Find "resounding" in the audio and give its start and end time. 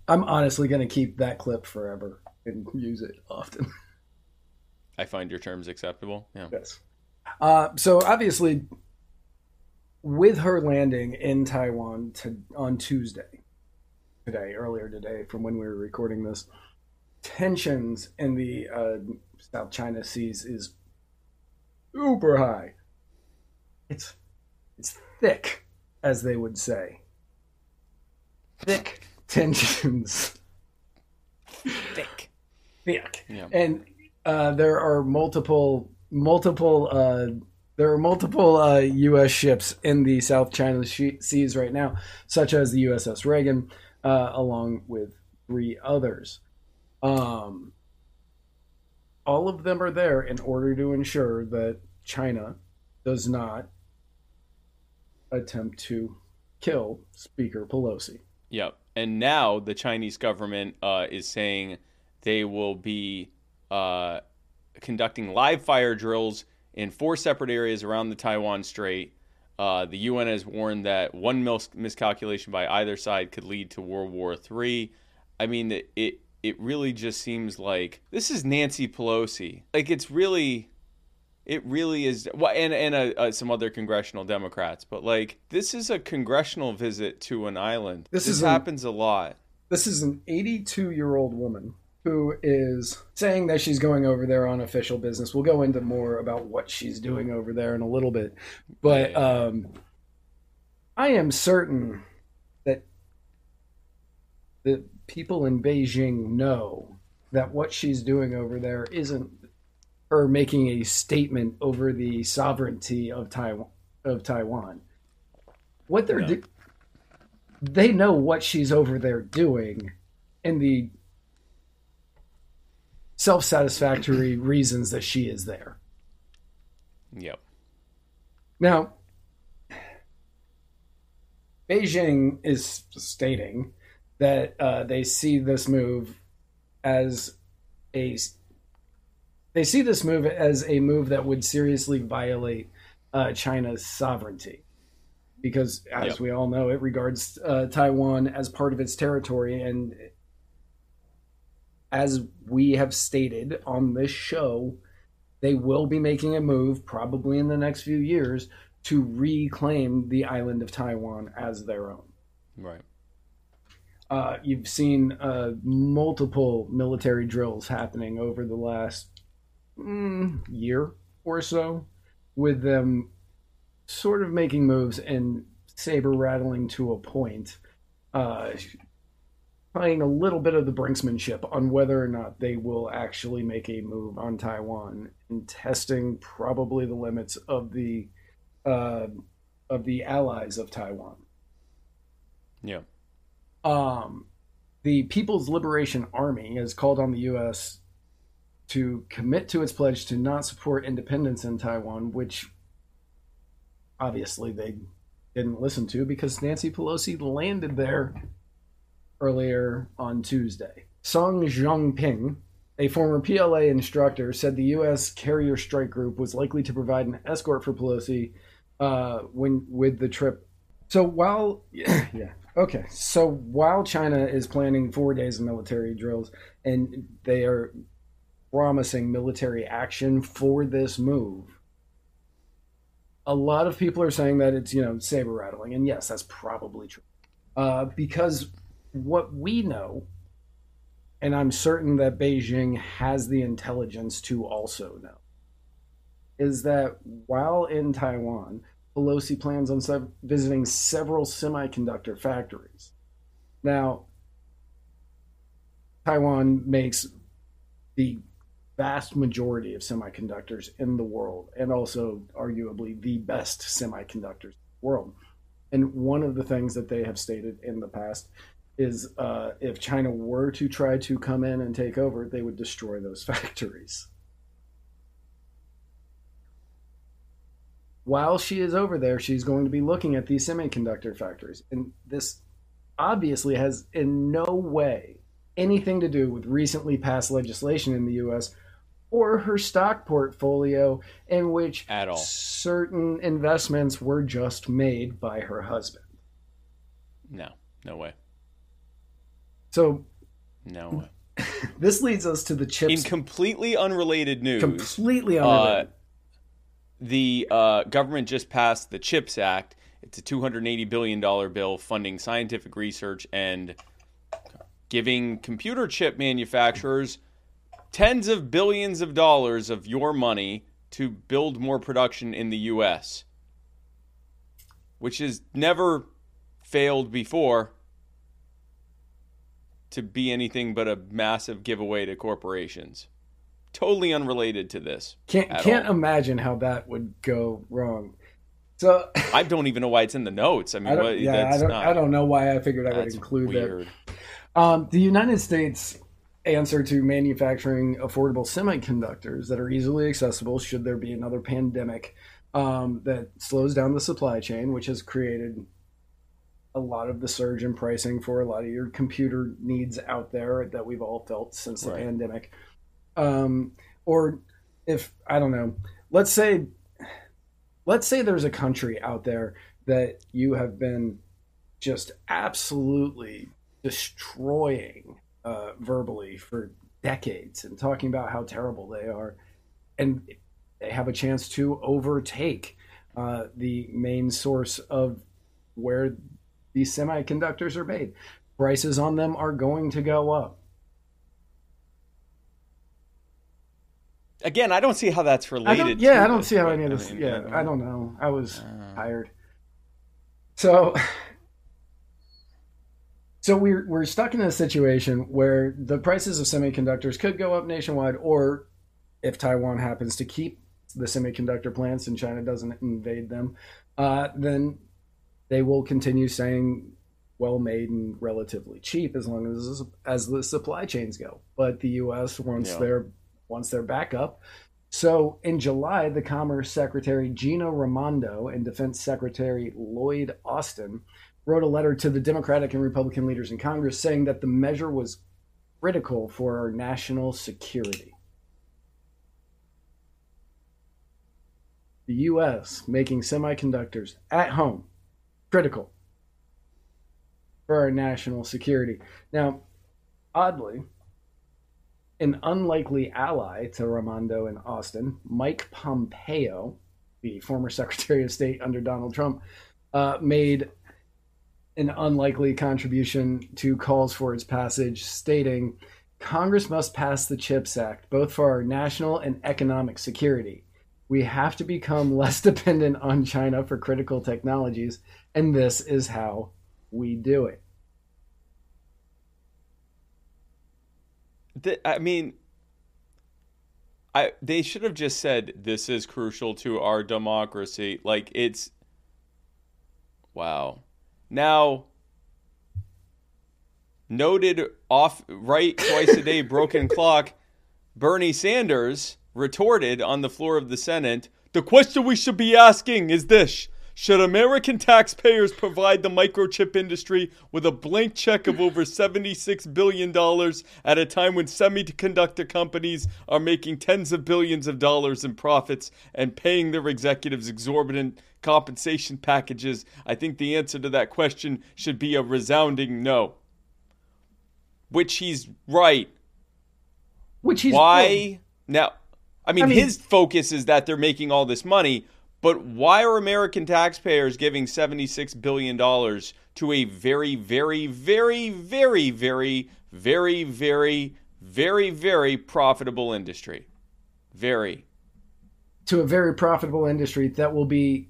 522.22-523.02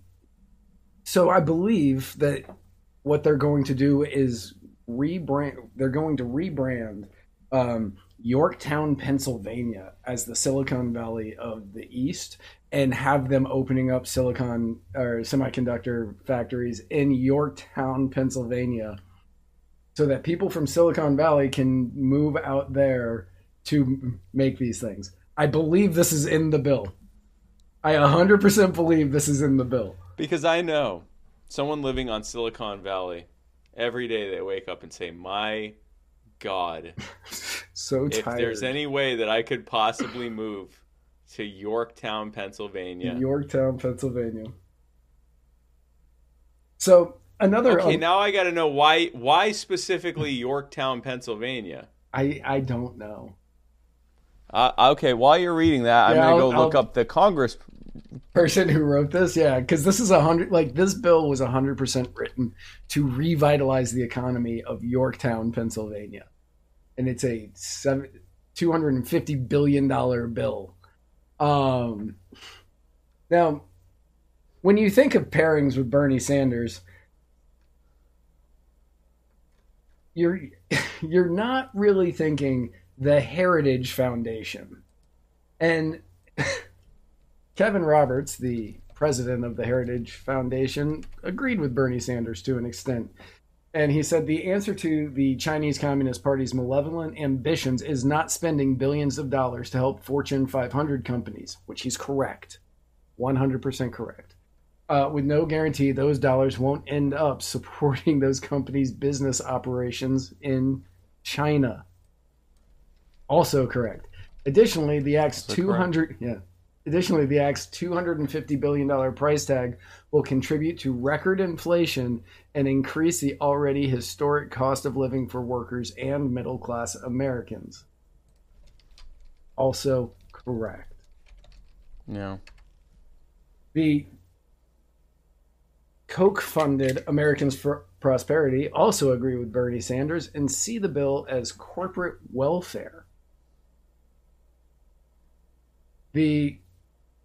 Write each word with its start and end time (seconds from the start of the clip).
so 1.05 1.31
i 1.31 1.41
believe 1.41 2.15
that 2.19 2.45
what 3.03 3.23
they're 3.23 3.37
going 3.37 3.65
to 3.65 3.75
do 3.75 4.03
is 4.03 4.55
rebrand 4.91 5.55
they're 5.77 5.89
going 5.89 6.17
to 6.17 6.25
rebrand 6.25 7.07
um, 7.53 7.97
yorktown 8.21 8.95
pennsylvania 8.97 9.93
as 10.05 10.25
the 10.25 10.35
silicon 10.37 10.93
valley 10.93 11.35
of 11.37 11.73
the 11.73 11.87
east 11.91 12.37
and 12.71 12.93
have 12.93 13.29
them 13.29 13.47
opening 13.47 13.91
up 13.91 14.07
silicon 14.07 14.81
or 14.95 15.21
semiconductor 15.21 16.15
factories 16.27 16.81
in 16.91 17.11
yorktown 17.11 18.09
pennsylvania 18.09 18.97
so 19.95 20.07
that 20.07 20.23
people 20.23 20.51
from 20.51 20.67
silicon 20.67 21.17
valley 21.17 21.49
can 21.49 21.91
move 21.95 22.37
out 22.37 22.73
there 22.73 23.29
to 23.69 24.19
make 24.33 24.59
these 24.59 24.81
things. 24.81 25.15
I 25.37 25.47
believe 25.47 25.95
this 25.95 26.11
is 26.13 26.25
in 26.25 26.51
the 26.51 26.59
bill. 26.59 26.95
I 27.85 27.93
100% 27.93 28.75
believe 28.75 29.13
this 29.13 29.29
is 29.29 29.43
in 29.43 29.59
the 29.59 29.65
bill. 29.65 29.95
Because 30.17 30.45
I 30.45 30.63
know 30.63 31.05
someone 31.49 31.83
living 31.83 32.09
on 32.09 32.25
Silicon 32.25 32.83
Valley, 32.83 33.27
every 33.77 34.09
day 34.09 34.31
they 34.31 34.41
wake 34.41 34.69
up 34.69 34.83
and 34.83 34.93
say, 34.93 35.11
My 35.11 35.75
God, 36.39 36.95
So 37.75 38.07
if 38.07 38.25
there's 38.25 38.63
any 38.63 38.87
way 38.87 39.17
that 39.17 39.29
I 39.29 39.43
could 39.43 39.65
possibly 39.65 40.29
move 40.31 40.81
to 41.35 41.45
Yorktown, 41.45 42.31
Pennsylvania. 42.31 43.15
Yorktown, 43.19 43.79
Pennsylvania. 43.79 44.47
So 46.79 47.17
another. 47.41 47.81
Okay, 47.81 47.95
um, 47.95 48.01
now 48.01 48.19
I 48.19 48.31
got 48.31 48.45
to 48.45 48.53
know 48.53 48.69
why 48.69 49.07
why 49.09 49.53
specifically 49.53 50.31
Yorktown, 50.31 51.01
Pennsylvania. 51.01 51.89
I 52.13 52.41
I 52.45 52.61
don't 52.61 52.99
know. 52.99 53.35
Uh, 54.51 54.73
okay, 54.93 55.13
while 55.13 55.37
you're 55.37 55.55
reading 55.55 55.83
that, 55.85 56.09
I'm 56.11 56.17
gonna 56.17 56.29
I'll- 56.29 56.39
go 56.39 56.49
look 56.65 56.75
I'll- 56.75 56.81
up 56.83 56.95
the 56.95 57.05
Congress. 57.05 57.59
Person 58.33 58.69
who 58.69 58.81
wrote 58.81 59.11
this, 59.11 59.37
yeah, 59.37 59.59
because 59.59 59.85
this 59.85 59.99
is 59.99 60.11
a 60.13 60.21
hundred. 60.21 60.53
Like 60.53 60.75
this 60.75 60.95
bill 60.95 61.29
was 61.29 61.41
a 61.41 61.49
hundred 61.49 61.77
percent 61.77 62.09
written 62.15 62.55
to 62.89 63.07
revitalize 63.07 63.91
the 63.93 64.03
economy 64.05 64.63
of 64.63 64.85
Yorktown, 64.85 65.51
Pennsylvania, 65.51 66.27
and 66.97 67.09
it's 67.09 67.25
a 67.25 67.51
seven, 67.55 68.09
two 68.55 68.71
hundred 68.71 68.95
and 68.95 69.07
fifty 69.09 69.35
billion 69.35 69.89
dollar 69.89 70.29
bill. 70.29 70.77
Um, 71.41 72.17
now, 73.31 73.63
when 74.63 74.77
you 74.77 74.91
think 74.91 75.15
of 75.15 75.31
pairings 75.31 75.77
with 75.77 75.91
Bernie 75.91 76.19
Sanders, 76.19 76.81
you're 80.15 80.41
you're 81.03 81.31
not 81.31 81.71
really 81.75 82.13
thinking 82.13 82.71
the 82.99 83.21
Heritage 83.21 83.93
Foundation. 83.93 84.83
And 85.61 86.03
Kevin 87.57 87.85
Roberts, 87.85 88.37
the 88.37 88.77
president 88.95 89.45
of 89.45 89.57
the 89.57 89.65
Heritage 89.65 90.13
Foundation, 90.13 91.05
agreed 91.23 91.61
with 91.61 91.75
Bernie 91.75 92.01
Sanders 92.01 92.43
to 92.43 92.59
an 92.59 92.67
extent. 92.67 93.13
And 93.79 93.93
he 93.93 94.03
said 94.03 94.27
the 94.27 94.51
answer 94.51 94.75
to 94.75 95.09
the 95.11 95.37
Chinese 95.37 95.79
Communist 95.79 96.25
Party's 96.25 96.53
malevolent 96.53 97.17
ambitions 97.17 97.81
is 97.81 98.05
not 98.05 98.33
spending 98.33 98.75
billions 98.75 99.19
of 99.19 99.31
dollars 99.31 99.71
to 99.71 99.79
help 99.79 100.03
Fortune 100.03 100.49
500 100.49 101.05
companies, 101.05 101.59
which 101.67 101.83
he's 101.83 101.97
correct. 101.97 102.59
100% 103.21 103.93
correct. 103.93 104.35
Uh, 104.89 105.09
with 105.13 105.25
no 105.25 105.47
guarantee 105.47 105.93
those 105.93 106.19
dollars 106.19 106.59
won't 106.59 106.83
end 106.89 107.15
up 107.15 107.41
supporting 107.41 108.19
those 108.21 108.41
companies' 108.41 108.91
business 108.91 109.41
operations 109.41 110.35
in 110.41 110.85
China. 111.23 111.85
Also 113.29 113.65
correct. 113.65 114.09
Additionally, 114.45 114.99
the 114.99 115.19
Act's 115.19 115.49
Also 115.49 115.55
correct. 115.55 115.95
200 115.95 116.17
yeah. 116.19 116.35
Additionally, 116.89 117.27
the 117.27 117.39
Act's 117.39 117.67
250 117.67 118.57
billion 118.57 118.87
dollar 118.87 119.13
price 119.13 119.45
tag 119.45 119.77
will 120.11 120.23
contribute 120.23 120.79
to 120.79 120.95
record 120.95 121.39
inflation 121.39 122.23
and 122.55 122.67
increase 122.67 123.21
the 123.21 123.37
already 123.43 123.87
historic 123.87 124.51
cost 124.51 124.87
of 124.87 124.97
living 124.97 125.29
for 125.29 125.43
workers 125.43 125.91
and 126.03 126.33
middle 126.33 126.57
class 126.57 126.95
Americans. 126.95 127.85
Also 129.55 130.15
correct. 130.33 130.95
Yeah. 132.07 132.39
The 133.75 134.07
Koch 136.07 136.41
funded 136.41 137.05
Americans 137.07 137.55
for 137.55 137.85
Prosperity 138.01 138.71
also 138.71 139.13
agree 139.13 139.37
with 139.37 139.53
Bernie 139.53 139.83
Sanders 139.83 140.31
and 140.35 140.51
see 140.51 140.79
the 140.79 140.89
bill 140.89 141.27
as 141.29 141.53
corporate 141.53 142.17
welfare. 142.33 143.05
The 146.15 146.61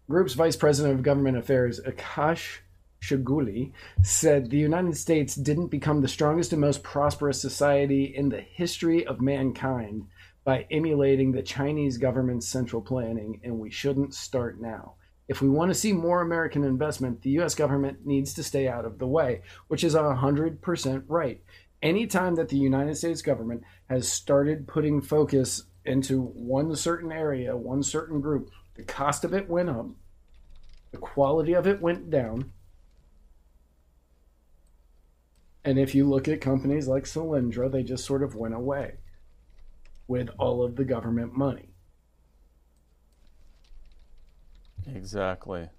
group's 0.08 0.34
vice 0.34 0.56
president 0.56 0.94
of 0.94 1.02
government 1.02 1.36
affairs, 1.36 1.80
Akash 1.80 2.58
Chougule, 3.00 3.72
said 4.02 4.50
the 4.50 4.56
United 4.56 4.96
States 4.96 5.34
didn't 5.34 5.68
become 5.68 6.00
the 6.00 6.08
strongest 6.08 6.52
and 6.52 6.60
most 6.60 6.82
prosperous 6.82 7.40
society 7.40 8.04
in 8.04 8.28
the 8.28 8.40
history 8.40 9.06
of 9.06 9.20
mankind 9.20 10.06
by 10.44 10.66
emulating 10.70 11.32
the 11.32 11.42
Chinese 11.42 11.96
government's 11.96 12.46
central 12.46 12.82
planning, 12.82 13.40
and 13.42 13.58
we 13.58 13.70
shouldn't 13.70 14.14
start 14.14 14.60
now. 14.60 14.94
If 15.26 15.40
we 15.40 15.48
want 15.48 15.70
to 15.70 15.74
see 15.74 15.92
more 15.92 16.20
American 16.20 16.64
investment, 16.64 17.22
the 17.22 17.30
US 17.40 17.54
government 17.54 18.04
needs 18.04 18.34
to 18.34 18.42
stay 18.42 18.68
out 18.68 18.84
of 18.84 18.98
the 18.98 19.06
way, 19.06 19.40
which 19.68 19.82
is 19.82 19.94
100% 19.94 21.04
right. 21.08 21.42
Anytime 21.82 22.34
that 22.34 22.50
the 22.50 22.58
United 22.58 22.96
States 22.96 23.22
government 23.22 23.62
has 23.88 24.10
started 24.10 24.68
putting 24.68 25.00
focus 25.00 25.64
into 25.84 26.20
one 26.22 26.74
certain 26.76 27.12
area, 27.12 27.56
one 27.56 27.82
certain 27.82 28.20
group, 28.20 28.50
the 28.74 28.84
cost 28.84 29.24
of 29.24 29.32
it 29.32 29.48
went 29.48 29.70
up, 29.70 29.86
the 30.90 30.98
quality 30.98 31.54
of 31.54 31.66
it 31.66 31.80
went 31.80 32.10
down. 32.10 32.52
And 35.64 35.78
if 35.78 35.94
you 35.94 36.08
look 36.08 36.28
at 36.28 36.40
companies 36.40 36.86
like 36.86 37.04
Solyndra, 37.04 37.70
they 37.72 37.82
just 37.82 38.04
sort 38.04 38.22
of 38.22 38.34
went 38.34 38.54
away 38.54 38.98
with 40.06 40.28
all 40.38 40.62
of 40.62 40.76
the 40.76 40.84
government 40.84 41.36
money. 41.36 41.70
Exactly. 44.86 45.70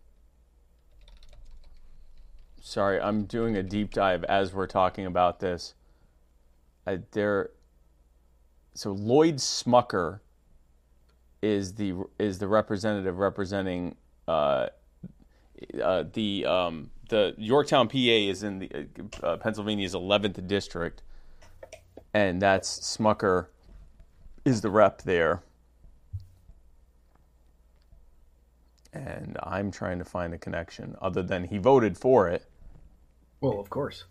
sorry, 2.61 2.99
I'm 2.99 3.25
doing 3.25 3.55
a 3.55 3.61
deep 3.61 3.93
dive 3.93 4.23
as 4.23 4.51
we're 4.53 4.65
talking 4.65 5.05
about 5.05 5.39
this. 5.39 5.75
I, 6.87 6.99
there, 7.11 7.51
so 8.73 8.91
Lloyd 8.91 9.35
Smucker 9.35 10.21
is 11.45 11.75
the 11.75 11.93
is 12.17 12.39
the 12.39 12.47
representative 12.47 13.19
representing 13.19 13.95
uh, 14.27 14.67
uh, 15.81 16.03
the 16.13 16.45
um, 16.45 16.89
the 17.09 17.35
Yorktown, 17.37 17.87
PA 17.87 17.97
is 17.97 18.41
in 18.41 18.59
the 18.59 18.87
uh, 19.21 19.37
Pennsylvania's 19.37 19.93
11th 19.93 20.47
district, 20.47 21.03
and 22.13 22.41
that's 22.41 22.79
Smucker 22.79 23.47
is 24.43 24.61
the 24.61 24.69
rep 24.69 25.03
there. 25.03 25.43
And 28.91 29.37
I'm 29.43 29.71
trying 29.71 29.99
to 29.99 30.05
find 30.05 30.33
a 30.33 30.37
connection 30.37 30.95
other 31.01 31.21
than 31.21 31.43
he 31.43 31.57
voted 31.57 31.97
for 31.97 32.29
it. 32.29 32.45
Well, 33.41 33.59
of 33.59 33.69
course. 33.69 34.05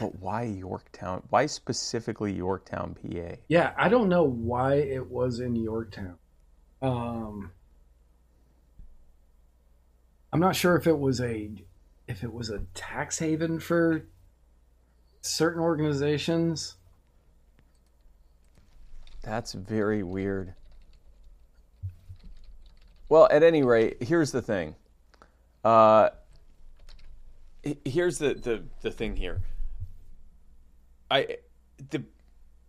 But 0.00 0.18
why 0.20 0.42
Yorktown? 0.44 1.22
Why 1.30 1.46
specifically 1.46 2.32
Yorktown, 2.32 2.94
PA? 2.94 3.36
Yeah, 3.48 3.72
I 3.76 3.88
don't 3.88 4.08
know 4.08 4.24
why 4.24 4.74
it 4.74 5.10
was 5.10 5.40
in 5.40 5.56
Yorktown. 5.56 6.16
Um, 6.82 7.52
I'm 10.32 10.40
not 10.40 10.54
sure 10.54 10.76
if 10.76 10.86
it 10.86 10.98
was 10.98 11.20
a 11.20 11.50
if 12.08 12.22
it 12.22 12.32
was 12.32 12.50
a 12.50 12.60
tax 12.74 13.18
haven 13.18 13.58
for 13.58 14.06
certain 15.22 15.60
organizations. 15.60 16.76
That's 19.22 19.52
very 19.52 20.02
weird. 20.02 20.54
Well, 23.08 23.28
at 23.30 23.42
any 23.42 23.62
rate, 23.62 24.02
here's 24.02 24.30
the 24.32 24.42
thing. 24.42 24.76
Uh, 25.64 26.10
here's 27.84 28.18
the, 28.18 28.34
the, 28.34 28.62
the 28.82 28.90
thing 28.90 29.16
here. 29.16 29.40
I 31.10 31.38
the 31.90 32.02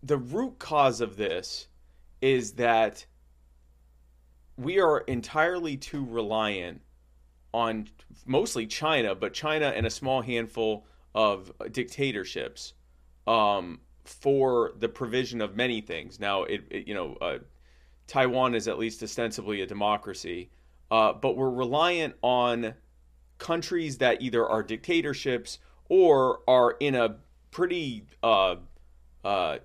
the 0.03 0.17
root 0.17 0.59
cause 0.59 1.01
of 1.01 1.17
this 1.17 1.67
is 2.21 2.53
that 2.53 3.05
we 4.57 4.79
are 4.79 4.99
entirely 4.99 5.77
too 5.77 6.05
reliant 6.05 6.81
on 7.53 7.87
mostly 8.25 8.67
China, 8.67 9.15
but 9.15 9.33
China 9.33 9.67
and 9.67 9.85
a 9.85 9.89
small 9.89 10.21
handful 10.21 10.85
of 11.15 11.51
dictatorships 11.71 12.73
um, 13.25 13.79
for 14.03 14.73
the 14.77 14.89
provision 14.89 15.41
of 15.41 15.55
many 15.55 15.81
things. 15.81 16.19
Now, 16.19 16.43
it, 16.43 16.63
it 16.69 16.87
you 16.87 16.93
know, 16.93 17.17
uh, 17.21 17.37
Taiwan 18.07 18.55
is 18.55 18.67
at 18.67 18.77
least 18.77 19.03
ostensibly 19.03 19.61
a 19.61 19.65
democracy, 19.65 20.49
uh, 20.91 21.13
but 21.13 21.35
we're 21.35 21.49
reliant 21.49 22.15
on 22.21 22.73
countries 23.37 23.97
that 23.99 24.21
either 24.21 24.47
are 24.47 24.63
dictatorships 24.63 25.59
or 25.89 26.39
are 26.47 26.75
in 26.79 26.95
a 26.95 27.17
pretty 27.57 28.03
uh, 28.21 28.55
uh, 29.25 29.57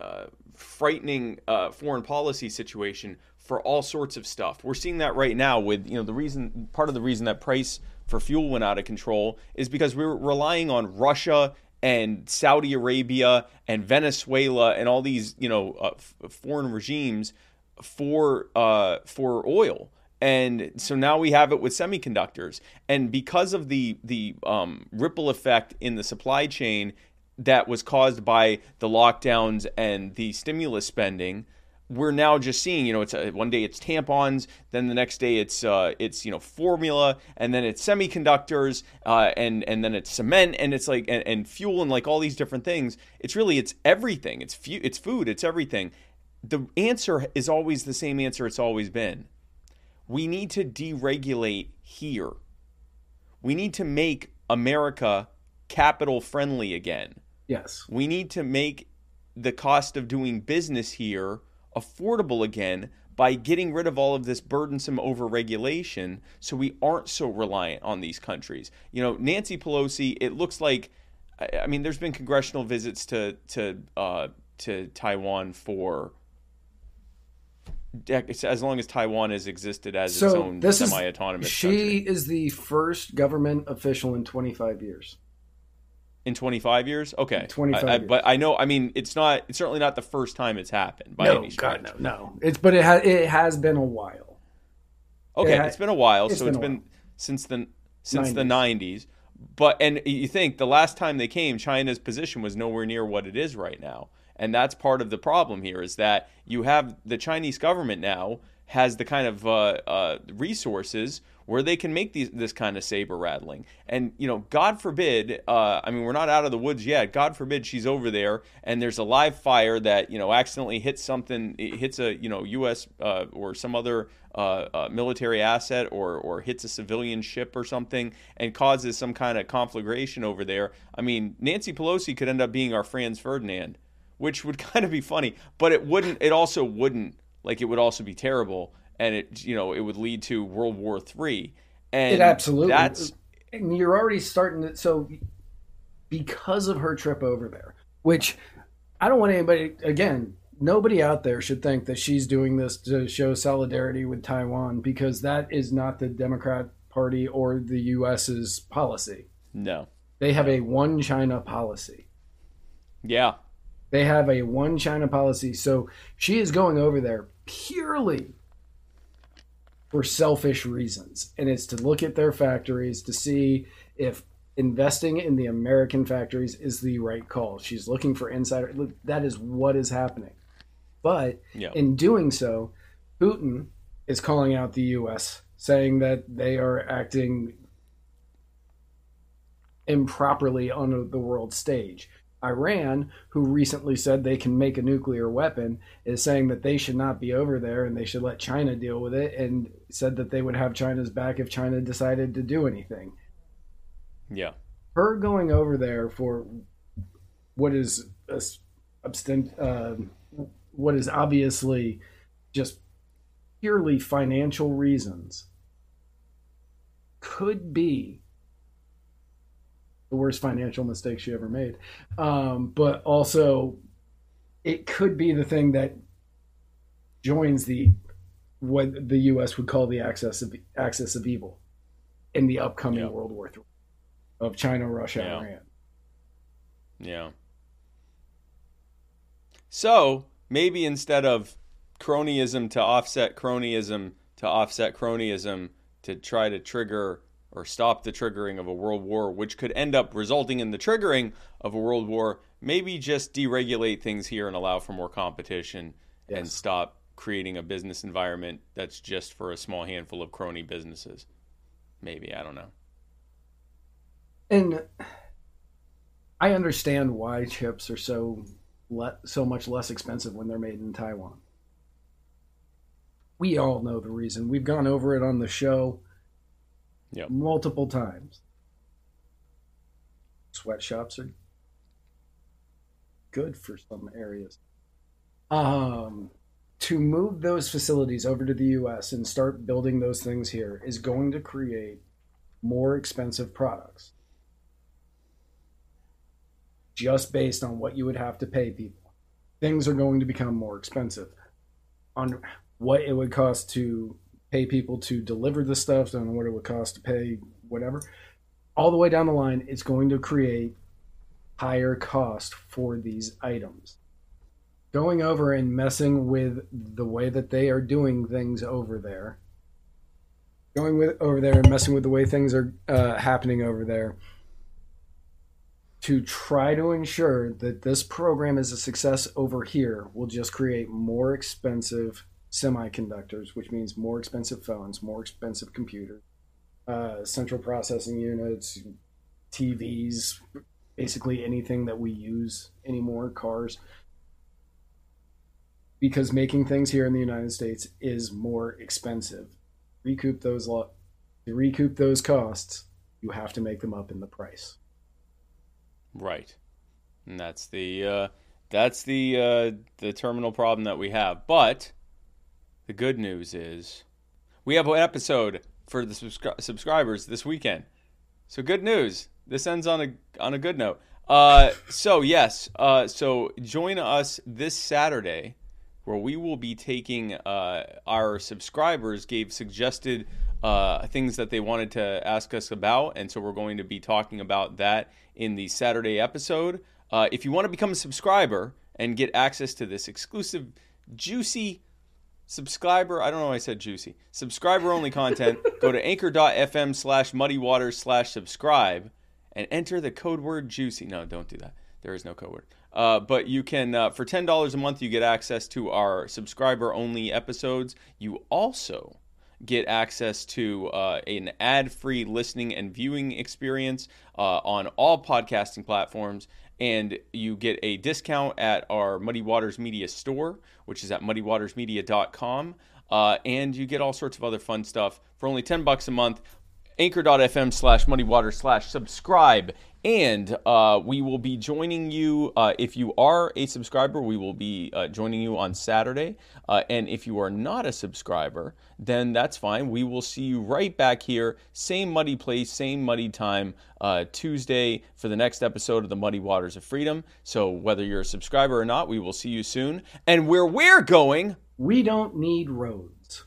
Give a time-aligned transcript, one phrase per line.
[0.00, 4.64] uh, frightening uh, foreign policy situation for all sorts of stuff.
[4.64, 7.42] We're seeing that right now with you know the reason part of the reason that
[7.42, 11.52] price for fuel went out of control is because we were relying on Russia
[11.82, 17.34] and Saudi Arabia and Venezuela and all these you know uh, f- foreign regimes
[17.82, 19.90] for uh, for oil.
[20.22, 25.28] And so now we have it with semiconductors, and because of the the um, ripple
[25.28, 26.94] effect in the supply chain
[27.38, 31.46] that was caused by the lockdowns and the stimulus spending,
[31.90, 35.18] we're now just seeing, you know, it's uh one day it's tampons, then the next
[35.18, 39.94] day it's uh, it's you know formula, and then it's semiconductors, uh, and and then
[39.94, 42.96] it's cement, and it's like and, and fuel, and like all these different things.
[43.20, 44.40] It's really it's everything.
[44.40, 45.28] It's fu- it's food.
[45.28, 45.92] It's everything.
[46.42, 49.26] The answer is always the same answer it's always been.
[50.08, 52.32] We need to deregulate here.
[53.42, 55.28] We need to make America
[55.68, 57.14] capital friendly again
[57.46, 57.84] Yes.
[57.88, 58.88] we need to make
[59.36, 61.40] the cost of doing business here
[61.76, 67.28] affordable again by getting rid of all of this burdensome overregulation so we aren't so
[67.28, 68.70] reliant on these countries.
[68.92, 70.90] You know, Nancy Pelosi, it looks like
[71.38, 74.28] I mean there's been congressional visits to to uh,
[74.58, 76.12] to Taiwan for
[78.08, 81.98] as long as Taiwan has existed as its own this semi-autonomous she country.
[81.98, 85.18] is the first government official in 25 years.
[86.24, 87.14] In 25 years?
[87.18, 87.46] Okay.
[87.48, 88.08] 25 I- I- years.
[88.08, 91.16] But I know, I mean, it's not, it's certainly not the first time it's happened
[91.16, 91.82] by any stretch.
[91.84, 92.38] God, no, no.
[92.40, 94.38] It's but it has it has been a while.
[95.36, 96.82] Okay, It ha- it's been a while, it's so been it's a been while.
[97.16, 97.66] since the
[98.02, 99.04] since the 90s.
[99.04, 99.06] 90s.
[99.56, 103.26] But and you think the last time they came, China's position was nowhere near what
[103.26, 104.08] it is right now.
[104.36, 108.40] And that's part of the problem here is that you have the Chinese government now
[108.66, 112.84] has the kind of uh, uh, resources where they can make these, this kind of
[112.84, 113.66] saber rattling.
[113.88, 117.12] And, you know, God forbid, uh, I mean, we're not out of the woods yet.
[117.12, 121.02] God forbid she's over there and there's a live fire that, you know, accidentally hits
[121.02, 122.86] something, it hits a, you know, U.S.
[123.00, 127.64] Uh, or some other uh, uh, military asset or, or hits a civilian ship or
[127.64, 130.72] something and causes some kind of conflagration over there.
[130.96, 133.78] I mean, Nancy Pelosi could end up being our Franz Ferdinand,
[134.18, 137.78] which would kind of be funny, but it wouldn't, it also wouldn't, like, it would
[137.78, 141.54] also be terrible and it you know it would lead to World War Three.
[141.92, 142.68] And It absolutely.
[142.72, 143.12] that's
[143.52, 145.08] and you're already starting to so
[146.08, 148.36] because of her trip over there, which
[149.00, 150.34] I don't want anybody again.
[150.60, 155.20] Nobody out there should think that she's doing this to show solidarity with Taiwan because
[155.22, 159.26] that is not the Democrat Party or the U.S.'s policy.
[159.52, 159.88] no,
[160.20, 162.06] They have a one China policy.
[163.02, 163.34] yeah,
[163.90, 165.52] They have a one China policy.
[165.54, 168.32] So she is going over there purely
[169.94, 171.32] for selfish reasons.
[171.38, 174.24] And it's to look at their factories to see if
[174.56, 177.60] investing in the American factories is the right call.
[177.60, 178.72] She's looking for insider.
[178.74, 180.32] Look, that is what is happening.
[181.00, 182.72] But yeah, in doing so,
[183.20, 183.66] Putin
[184.08, 187.52] is calling out the U.S., saying that they are acting
[189.86, 192.10] improperly on the world stage.
[192.44, 196.96] Iran, who recently said they can make a nuclear weapon, is saying that they should
[196.96, 200.30] not be over there and they should let China deal with it, and said that
[200.30, 203.12] they would have China's back if China decided to do anything.
[204.30, 204.52] Yeah.
[204.94, 206.46] Her going over there for
[207.54, 209.96] what is abstent, uh,
[210.72, 212.00] what is obviously
[212.52, 212.78] just
[213.60, 215.46] purely financial reasons
[217.20, 218.20] could be
[220.10, 221.76] the worst financial mistake she ever made.
[222.18, 223.76] Um, but also,
[224.62, 225.94] it could be the thing that
[227.22, 227.92] joins the
[228.60, 229.56] what the U.S.
[229.56, 231.58] would call the axis of axis of evil
[232.34, 233.08] in the upcoming Yeah.
[233.08, 233.62] World War III
[234.40, 235.38] of China, Russia, Yeah.
[235.38, 235.60] Iran.
[236.98, 237.30] Yeah.
[239.68, 241.56] So maybe instead of
[242.00, 245.70] cronyism to offset cronyism to offset cronyism
[246.02, 247.20] to try to trigger
[247.54, 250.78] or stop the triggering of a world war, which could end up resulting in the
[250.78, 255.94] triggering of a world war, maybe just deregulate things here and allow for more competition
[256.28, 261.26] and stop creating a business environment that's just for a small handful of crony businesses.
[262.02, 262.72] Maybe, I don't know.
[264.50, 264.82] And
[266.40, 268.44] I understand why chips are so
[268.90, 271.34] le- so much less expensive when they're made in Taiwan.
[273.38, 274.48] We all know the reason.
[274.48, 276.00] We've gone over it on the show
[277.14, 277.30] Yep.
[277.30, 278.40] multiple times.
[280.50, 281.32] Sweatshops are
[283.30, 284.58] good for some areas.
[285.50, 286.30] Um,
[286.80, 290.98] to move those facilities over to the US and start building those things here is
[290.98, 292.00] going to create
[292.62, 294.12] more expensive products
[296.94, 299.12] just based on what you would have to pay people.
[299.60, 301.28] Things are going to become more expensive.
[302.16, 302.40] On
[302.78, 304.16] what it would cost to
[304.54, 307.38] pay people to deliver the stuff, and what it would cost to pay
[307.68, 308.00] whatever,
[308.76, 310.76] all the way down the line, it's going to create
[311.56, 313.98] higher cost for these items.
[314.92, 319.38] Going over and messing with the way that they are doing things over there,
[320.76, 324.14] going with over there and messing with the way things are uh, happening over there.
[326.02, 330.88] To try to ensure that this program is a success over here will just create
[330.88, 336.22] more expensive semiconductors, which means more expensive phones, more expensive computers,
[336.86, 338.78] uh, central processing units,
[339.50, 340.40] TVs,
[340.94, 343.78] basically anything that we use anymore, cars.
[345.98, 349.48] Because making things here in the United States is more expensive.
[350.04, 350.90] Recoup those lo-
[351.46, 352.84] to recoup those costs,
[353.20, 354.76] you have to make them up in the price.
[356.12, 356.54] Right.
[357.26, 358.28] And that's the uh,
[358.70, 361.46] that's the uh, the terminal problem that we have.
[361.48, 361.90] But
[362.86, 364.04] the good news is
[364.64, 367.84] we have an episode for the subscri- subscribers this weekend.
[368.48, 369.28] So good news.
[369.46, 371.00] This ends on a on a good note.
[371.28, 375.54] Uh, so yes, uh, so join us this Saturday,
[376.04, 380.26] where we will be taking uh, our subscribers gave suggested
[380.62, 384.00] uh, things that they wanted to ask us about, and so we're going to be
[384.00, 386.80] talking about that in the Saturday episode.
[387.10, 390.66] Uh, if you want to become a subscriber and get access to this exclusive,
[391.16, 391.82] juicy
[392.46, 394.16] subscriber i don't know why i said juicy.
[394.30, 399.10] Subscriber only content go to anchor.fm slash muddy waters slash subscribe
[399.54, 401.06] and enter the code word juicy.
[401.06, 401.74] No don't do that.
[402.02, 402.66] There is no code word.
[402.92, 406.92] Uh, but you can uh, for $10 a month you get access to our subscriber
[406.94, 407.94] only episodes.
[408.18, 409.16] You also
[409.64, 416.48] get access to uh, an ad-free listening and viewing experience uh, on all podcasting platforms
[416.80, 422.74] and you get a discount at our Muddy Waters Media store, which is at muddywatersmedia.com.
[423.10, 426.10] Uh, and you get all sorts of other fun stuff for only 10 bucks a
[426.10, 426.40] month.
[426.98, 429.72] Anchor.fm slash muddywaters slash subscribe.
[430.04, 432.52] And uh, we will be joining you.
[432.56, 436.36] Uh, if you are a subscriber, we will be uh, joining you on Saturday.
[436.68, 439.88] Uh, and if you are not a subscriber, then that's fine.
[439.88, 445.02] We will see you right back here, same muddy place, same muddy time, uh, Tuesday
[445.16, 447.24] for the next episode of the Muddy Waters of Freedom.
[447.42, 450.02] So whether you're a subscriber or not, we will see you soon.
[450.26, 453.44] And where we're going, We don't need roads.